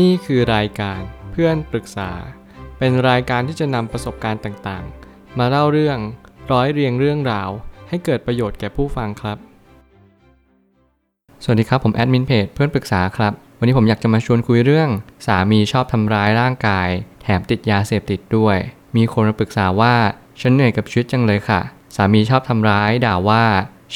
[0.00, 1.00] นี่คือรายการ
[1.32, 2.10] เพื่อนปรึกษา
[2.78, 5.98] เป็นรายการที่จะนำประสบการณ์ต่างๆ มาเล่าเรื่อง
[6.52, 7.50] ร้อยเรียงเรื่องราว
[7.88, 9.38] ให้เกิดประโยชน์แก่ผู้ฟังครับ
[11.42, 14.88] สวัสดีครับผมแอดมินเพจเพื่อนปรึกษาครับ วันนี้ผมอยากจะมาชวนคุยเรื่อง
[15.26, 16.88] สามีชอบทำร้ายร่างกาย
[17.22, 18.56] แถมติดยาเสพติดด้วย
[18.96, 19.94] มีคนมาปรึกษาว่า
[20.40, 21.60] ฉันเหนื่อยกับชีวิตจังเลยค่ะ
[21.96, 23.44] สามีชอบทำร้ายด่าว่า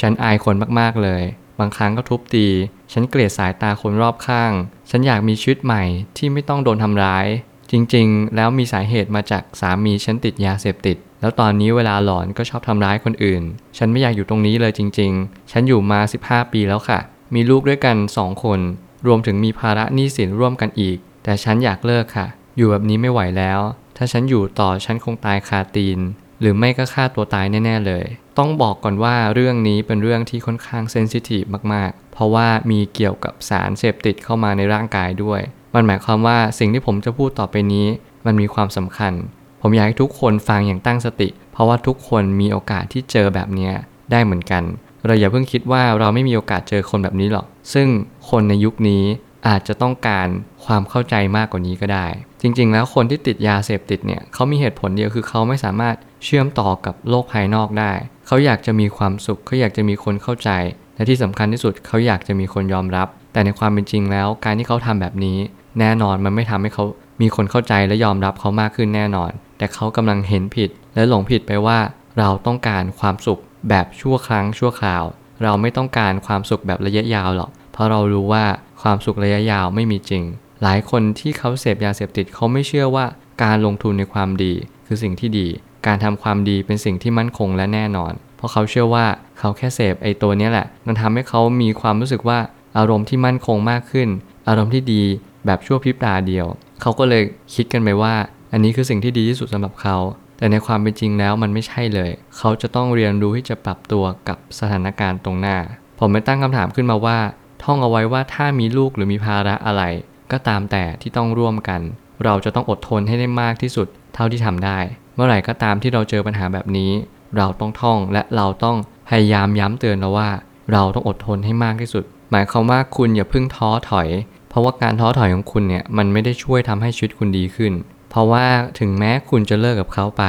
[0.00, 1.22] ฉันอายคนมากๆเลย
[1.58, 2.46] บางครั้งก็ทุบตี
[2.92, 4.52] ฉันเกลียดสายตาคนรอบข้าง
[4.90, 5.84] ฉันอยากมีชีวิตใหม่
[6.16, 7.26] ที่ไม่ต้องโดนทำร้าย
[7.70, 13.42] จริงๆ แล้วมีสาเหตุมาจากสามีฉันติดยาเสพติด แล้วตอนนี้เวลาหลอนก็ชอบทำร้ายคนอื่น
[13.78, 16.98] ฉันไม่อยากอยู่ตรงนี้เลยจริง ๆ ฉันอยู่มา 15 ปีแล้วค่ะ
[17.34, 18.60] มีลูกด้วยกัน2คน
[19.06, 23.60] รวมถึงมีภาระหนี้สินร่วมกันอีก แต่ฉันอยากเลิกค่ะ อยู่แบบนี้ไม่ไหวแล้ว
[23.96, 25.98] ถ้าฉันอยู่ต่อฉันคงตายคาตีน
[26.42, 28.04] หรือไม่ก็ฆ่าตัวตายแน่ ๆ เลย
[28.38, 31.42] ต้องบอกก่อนว่าเรื่องนี้เป็นเรื่องที่ค่อนข้างเซนซิทีฟ
[31.74, 35.40] มากๆ เพราะว่ามีเกี่ยวกับสารเสพติดเข้ามาในร่างกายด้วย
[35.74, 37.86] มันหมายความว่าสิ่งที่ผมจะพูดต่อไปนี้
[38.26, 39.12] มันมีความสำคัญ
[39.60, 43.70] ผมอยากให้ทุกคนฟังอย่างตั้งสติ เพราะว่าทุกคนมีโอกาสที่เจอแบบนี้
[44.10, 44.62] ได้เหมือนกัน
[45.06, 47.88] เราอย่าเพิ่งคิดว่าเราไม่มีโอกาสเจอคนแบบนี้หรอก ซึ่ง
[48.30, 49.04] คนในยุคนี้
[49.48, 50.28] อาจจะต้องการ
[50.64, 52.06] ความเข้าใจมากกว่านี้ก็ได้
[52.42, 57.92] จริง ๆ แล้วคนที่ติดยาเสพติดเนี่ยเขามีเหตุผลเดียวคือเขาไม่สามารถเชื่อมต่อกับโลกภายนอกได้
[58.26, 60.50] เขาอยากจะมีความสุข เขาอยากจะมีคนเข้าใจ
[60.94, 65.38] และที่สำคัญที่สุดเขาอยากจะมีคนยอมรับ แต่ในความเป็นจริงแล้ว การที่เขาทำแบบนี้
[65.80, 66.84] แน่นอนมันไม่ทำให้เขา
[67.20, 71.78] มีคนเข้าใจและยอมรับเขามากขึ้นแน่นอน แต่เขากำลังเห็นผิด และหลงผิดไปว่า
[72.18, 75.04] เราต้องการความสุขแบบชั่วครั้งชั่วคราว
[75.42, 78.44] เราไม่ต้องการความสุขแบบระยะยาวหรอก เพราะเรารู้ว่า
[78.82, 80.22] ความสุขระยะยาวไม่มีจริง
[80.62, 83.04] หลายคนที่เขาเสพยาเสพติดเขาไม่เชื่อว่า
[83.42, 84.52] การลงทุนในความดี
[84.86, 85.46] คือสิ่งที่ดี
[85.86, 89.06] การทำความดีเป็นสิ่งที่มั่นคงและแน่นอน เพราะเขาเชื่อว่า
[89.38, 92.38] เขาแค่เสพไอ้ตัวนี้แหละมันทำให้เขามีความรู้สึกว่า
[92.78, 94.08] อารมณ์ที่มั่นคงมากขึ้น
[94.48, 95.02] อารมณ์ที่ดี
[95.46, 96.46] แบบชั่วพริบตาเดียว
[96.80, 97.22] เขาก็เลย
[97.54, 98.14] คิดกันไปว่า
[98.52, 99.96] อันนี้คือสิ่งที่ดีที่สุดสำหรับเขา
[100.38, 105.56] แต่ในความเป็นจริงแล้วมันไม่ใช่เลย เขาจะต้องเรียนรู้ที่จะปรับตัวกับสถานการณ์ตรงหน้า
[105.98, 107.18] ผมไม่ตั้งคำถามขึ้นมาว่า
[107.62, 109.82] ท่องเอาไว้ว่าถ้ามีลูกหรือมีภาระอะไร
[110.32, 111.80] ก็ตามแต่ที่ต้องร่วมกัน
[112.24, 114.78] เราจะต้องอดทนให้ได้มากที่สุด เท่าที่ทำได้
[115.14, 116.90] เมื่อไหร่ก็ตามที่เราเจอปัญหาแบบนี้
[117.36, 118.76] เราต้องท่องและเราต้อง
[119.08, 120.30] พยายามย้ำเตือนเราว่า
[120.72, 124.08] เราต้องอดทนให้มากที่สุด หมายความว่าคุณอย่าเพิ่งท้อถอย
[124.48, 127.72] เพราะว่าการท้อถอยของคุณเนี่ยมันไม่ได้ช่วยทำให้ชีวิตคุณดีขึ้น
[128.10, 128.46] เพราะว่า
[128.78, 130.24] ถึงแม้คุณจะเลิกกับเขาไป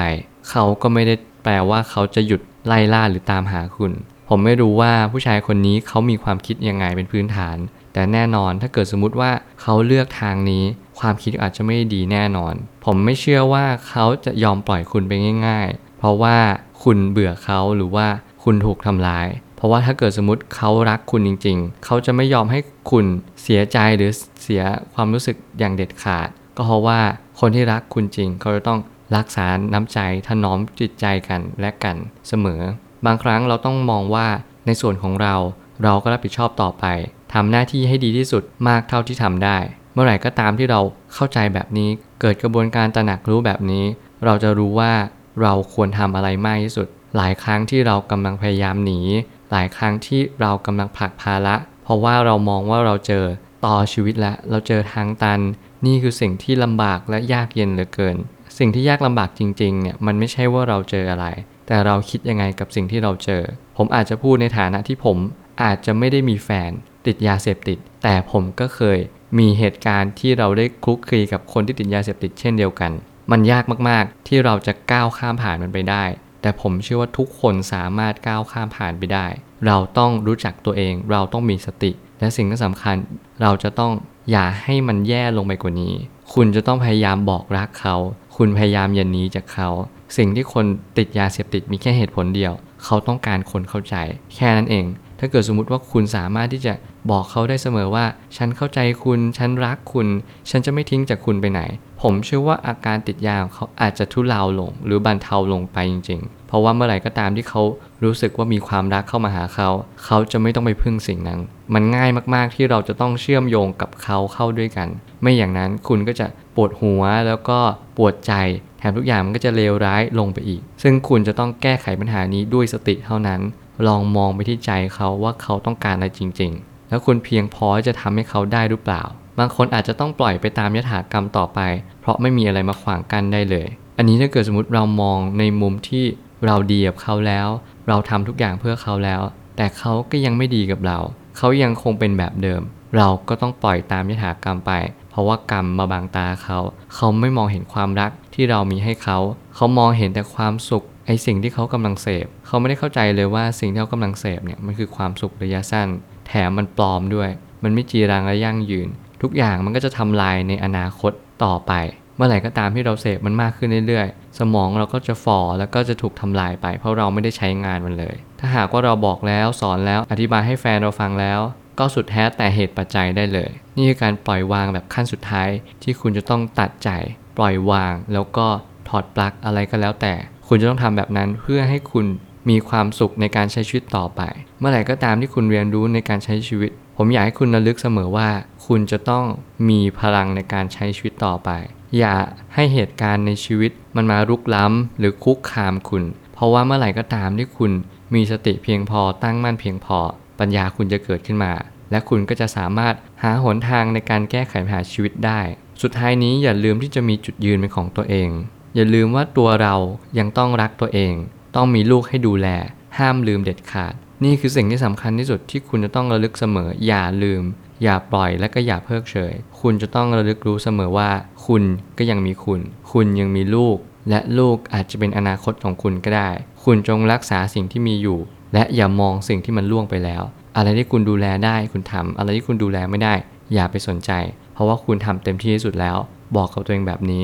[0.50, 3.92] เขาก็ไม่ได้แปลว่าเขาจะหยุดไล่ล่าหรือตามหาคุณ
[4.30, 7.58] ผมไม่รู้ว่าผู้ชายคนนี้เขามีความคิดยังไงเป็นพื้นฐาน
[7.94, 9.32] แต่แน่นอนถ้าเกิดสมมุติว่า
[9.62, 10.64] เขาเลือกทางนี้
[11.00, 12.54] ความคิดอาจจะไม่ดีแน่นอน
[12.86, 15.12] ผมไม่เชื่อว่าเขาจะยอมปล่อยคุณไป
[15.48, 16.38] ง่าย ๆ เพราะว่า
[16.84, 18.08] คุณเบื่อเขาหรือว่า
[18.44, 22.60] คุณถูกทำร้าย เพราะว่าถ้าเกิดสมมติเขารักคุณจริง ๆ เขาจะไม่ยอมให้
[22.92, 23.06] คุณ
[23.44, 24.12] เสียใจหรือ
[24.44, 26.28] เสียความรู้สึกอย่างเด็ดขาด
[26.58, 27.00] ก็เพราะว่า
[27.40, 28.80] คนที่รักคุณจริง เขาจะต้อง
[29.16, 31.96] รักษาน้ำใจถนอมจิตใจกันและกัน
[32.28, 32.62] เสมอ
[33.06, 34.28] บางครั้งเราต้องมองว่า
[34.66, 35.36] ในส่วนของเรา
[35.84, 36.86] เราก็รับผิดชอบต่อไป
[37.34, 39.58] ทำหน้าที่ให้ดีที่สุดมากเท่าที่ทำได้
[39.94, 40.82] เมื่อไหร่ก็ตามที่เรา
[41.14, 41.90] เข้าใจแบบนี้
[42.22, 43.86] เกิดกระบวนการตระหนักรู้แบบนี้
[44.26, 44.94] เราจะรู้ว่า
[45.42, 49.00] เราควรทำอะไรมากที่สุด หลายครั้งที่เรากำลังพยายามหนี
[49.52, 53.26] หลายครั้งที่เรากำลังผลักภาระ เพราะว่าเรามองว่าเราเจอ
[53.66, 55.40] ต่อชีวิตแล้วเราเจอทางตัน
[55.86, 58.16] นี่คือสิ่งที่ลำบากและยากเย็นเหลือเกิน
[58.58, 61.26] สิ่งที่ยากลำบากจริงๆเนี่ยมันไม่ใช่ว่าเราเจออะไร
[61.68, 63.44] แต่เราคิดยังไงกับสิ่งที่เราเจอ
[63.78, 65.18] ผมอาจจะพูดในฐานะที่ผม
[65.64, 66.72] อาจจะไม่ได้มีแฟน
[67.08, 69.00] ติดยาเสพติด แต่ผมก็เคย
[69.40, 72.92] มีเหตุการณ์ที่เราได้คลุกคลีกับคนที่ติดยาเสพติดเช่นเดียวกัน
[73.32, 76.04] มันยากมากๆ ที่เราจะก้าวข้ามผ่านมันไปได้
[76.42, 79.28] แต่ผมเชื่อว่าทุกคนสามารถก้าวข้ามผ่านไปได้
[79.68, 82.96] เราต้องรู้จักตัวเอง เราต้องมีสติ และสิ่งที่สำคัญ
[83.42, 83.92] เราจะต้อง
[84.32, 85.94] อย่าให้มันแย่ลงไปกว่านี้
[86.34, 87.96] คุณจะต้องพยายามบอกรักเขา
[88.38, 89.70] คุณพยายามอย่าหนีจากเขา
[90.18, 90.66] สิ่งที่คน
[90.98, 92.54] ติดยาเสพติดมีแค่เหตุผลเดียว
[92.84, 93.96] เขาต้องการคนเข้าใจ
[94.36, 94.86] แค่นั้นเอง
[95.20, 96.74] ถ้าเกิดสมมุติว่าคุณสามารถที่จะ
[97.12, 98.06] บอกเขาได้เสมอว่า
[98.38, 100.08] ฉันเข้าใจคุณ ฉันรักคุณ
[100.50, 101.62] ฉันจะไม่ทิ้งจากคุณไปไหน
[102.02, 107.62] ผมเชื่อว่าอาการติดยาของเขาอาจจะทุเลาลง หรือบรรเทาลงไปจริง ๆ เพราะว่าเมื่อไหร่ก็ตามที่เขา
[108.04, 109.70] รู้สึกว่ามีความรักเข้ามาหาเขา
[110.06, 111.40] เขาจะไม่ต้องไปพึ่งสิ่งนั้น
[111.74, 114.88] มันง่ายมากๆที่เราจะต้องเชื่อมโยงกับเขาเข้าด้วยกัน
[115.22, 117.60] ไม่อย่างนั้นคุณก็จะปวดหัวแล้วก็
[117.98, 118.34] ปวดใจ
[118.80, 123.42] แถมทุกอย่างมันก็จะเลวร้ายลงไปอีก ซึ่งคุณจะต้องแก้ไขปัญหานี้ด้วยสติเท่านั้น
[123.88, 129.04] ลองมองไปที่ใจเขาว่าเขาต้องการอะไรจริง ๆ แล้วคุณเพียงพอจะทำให้เขาได้หรือเปล่า
[129.40, 131.60] บางคนอาจจะต้องปล่อยไปตามยถากรรมต่อไป
[132.02, 133.68] เพราะไม่มีอะไรมาขวางกันได้เลย
[133.98, 136.06] อันนี้ถ้าเกิดสมมติเรามองในมุมที่
[136.46, 137.48] เราดีกับเขาแล้ว
[137.88, 139.22] เราทำทุกอย่างเพื่อเขาแล้ว
[139.58, 141.00] แต่เขาก็ยังไม่ดีกับเรา
[141.38, 142.62] เขายังคงเป็นแบบเดิม
[142.98, 144.72] เราก็ต้องปล่อยตามยถากรรมไป
[145.10, 146.60] เพราะว่ากรรมมาบังตาเขา
[146.96, 149.18] เขาไม่มองเห็นความรักที่เรามีให้เขา
[149.56, 155.88] เขามองเห็นแต่ความสุข ไอสิ่งที่เขากำลังเสพเขาไม่ได้เข้าใจเลยว่าสิ่งที่เขากำลังเสพเนี่ยมันคือความสุขระยะสั้น
[156.28, 157.30] แถมมันปลอมด้วย
[157.64, 158.90] มันไม่จีรังและยั่งยืน
[159.22, 161.12] ทุกอย่างมันก็จะทำลายในอนาคต
[161.44, 161.74] ต่อไป
[162.16, 171.40] เมื่อไหร่ก็ตามที่เราเสพมันมากขึ้นเรื่อยๆ สมองเราก็จะฝ่อแล้วก็จะถูกทำลายไป เพราะเราไม่ได้ใช้งานมันเลย ถ้าหากว่าเราบอกแล้วสอนแล้วอธิบายให้แฟนเราฟังแล้ว
[171.80, 175.50] ก็สุดแท้แต่เหตุปัจจัยได้เลย นี่คือการปล่อยวางแบบขั้นสุดท้าย
[175.84, 176.90] ที่คุณจะต้องตัดใจ
[177.38, 178.48] ปล่อยวางแล้วก็
[178.90, 180.14] ถอดปลั๊กอะไรก็แล้วแต่
[180.56, 182.06] คุณจะต้องทำแบบนั้นเพื่อให้คุณ
[182.50, 184.22] มีความสุขในการใช้ชีวิตต่อไป
[184.60, 188.30] เมื่อไหร่ก็ตามที่คุณเรียนรู้ในการใช้ชีวิต ผมอยากให้คุณระลึกเสมอว่า
[188.68, 189.26] คุณจะต้อง
[189.70, 191.50] มีพลังในการใช้ชีวิตต่อไป
[191.98, 192.16] อย่า
[192.54, 196.04] ให้เหตุการณ์ในชีวิตมันมารุกล้ำหรือคุกคามคุณ
[196.34, 197.72] เพราะว่าเมื่อไหร่ก็ตามที่คุณ
[198.14, 200.00] มีสติเพียงพอตั้งมั่นเพียงพอ
[200.40, 201.54] ปัญญาคุณจะเกิดขึ้นมา
[201.92, 205.42] และคุณก็จะสามารถหาหนทางในการแก้ไขปัญหาชีวิตได้
[205.82, 208.32] สุดท้ายนี้อย่าลืมที่จะมีจุดยืนเป็นของตัวเอง
[208.76, 209.76] อย่าลืมว่าตัวเรา
[210.20, 211.14] ยังต้องรักตัวเอง
[211.56, 212.48] ต้องมีลูกให้ดูแล
[212.98, 213.94] ห้ามลืมเด็ดขาด
[214.24, 217.44] นี่คือสิ่งที่สำคัญที่สุดที่คุณจะต้องระลึกเสมอ อย่าลืม
[217.84, 221.10] อย่าปล่อยและก็อย่าเพิกเฉย คุณจะต้องระลึกรู้เสมอว่า
[221.46, 221.64] คุณ
[221.98, 222.62] ก็ยังมีคุณ
[222.92, 223.78] คุณยังมีลูก
[224.10, 226.30] และลูกอาจจะเป็นอนาคตของคุณก็ได้
[226.64, 228.20] คุณจงรักษาสิ่งที่มีอยู่
[228.54, 230.24] และอย่ามองสิ่งที่มันล่วงไปแล้ว
[230.56, 233.14] อะไรที่คุณดูแลได้คุณทำอะไรที่คุณดูแลไม่ได้
[233.54, 234.12] อย่าไปสนใจ
[234.54, 235.98] เพราะว่าคุณทำเต็มที่ที่สุดแล้ว
[236.36, 237.24] บอกกับตัวเองแบบนี้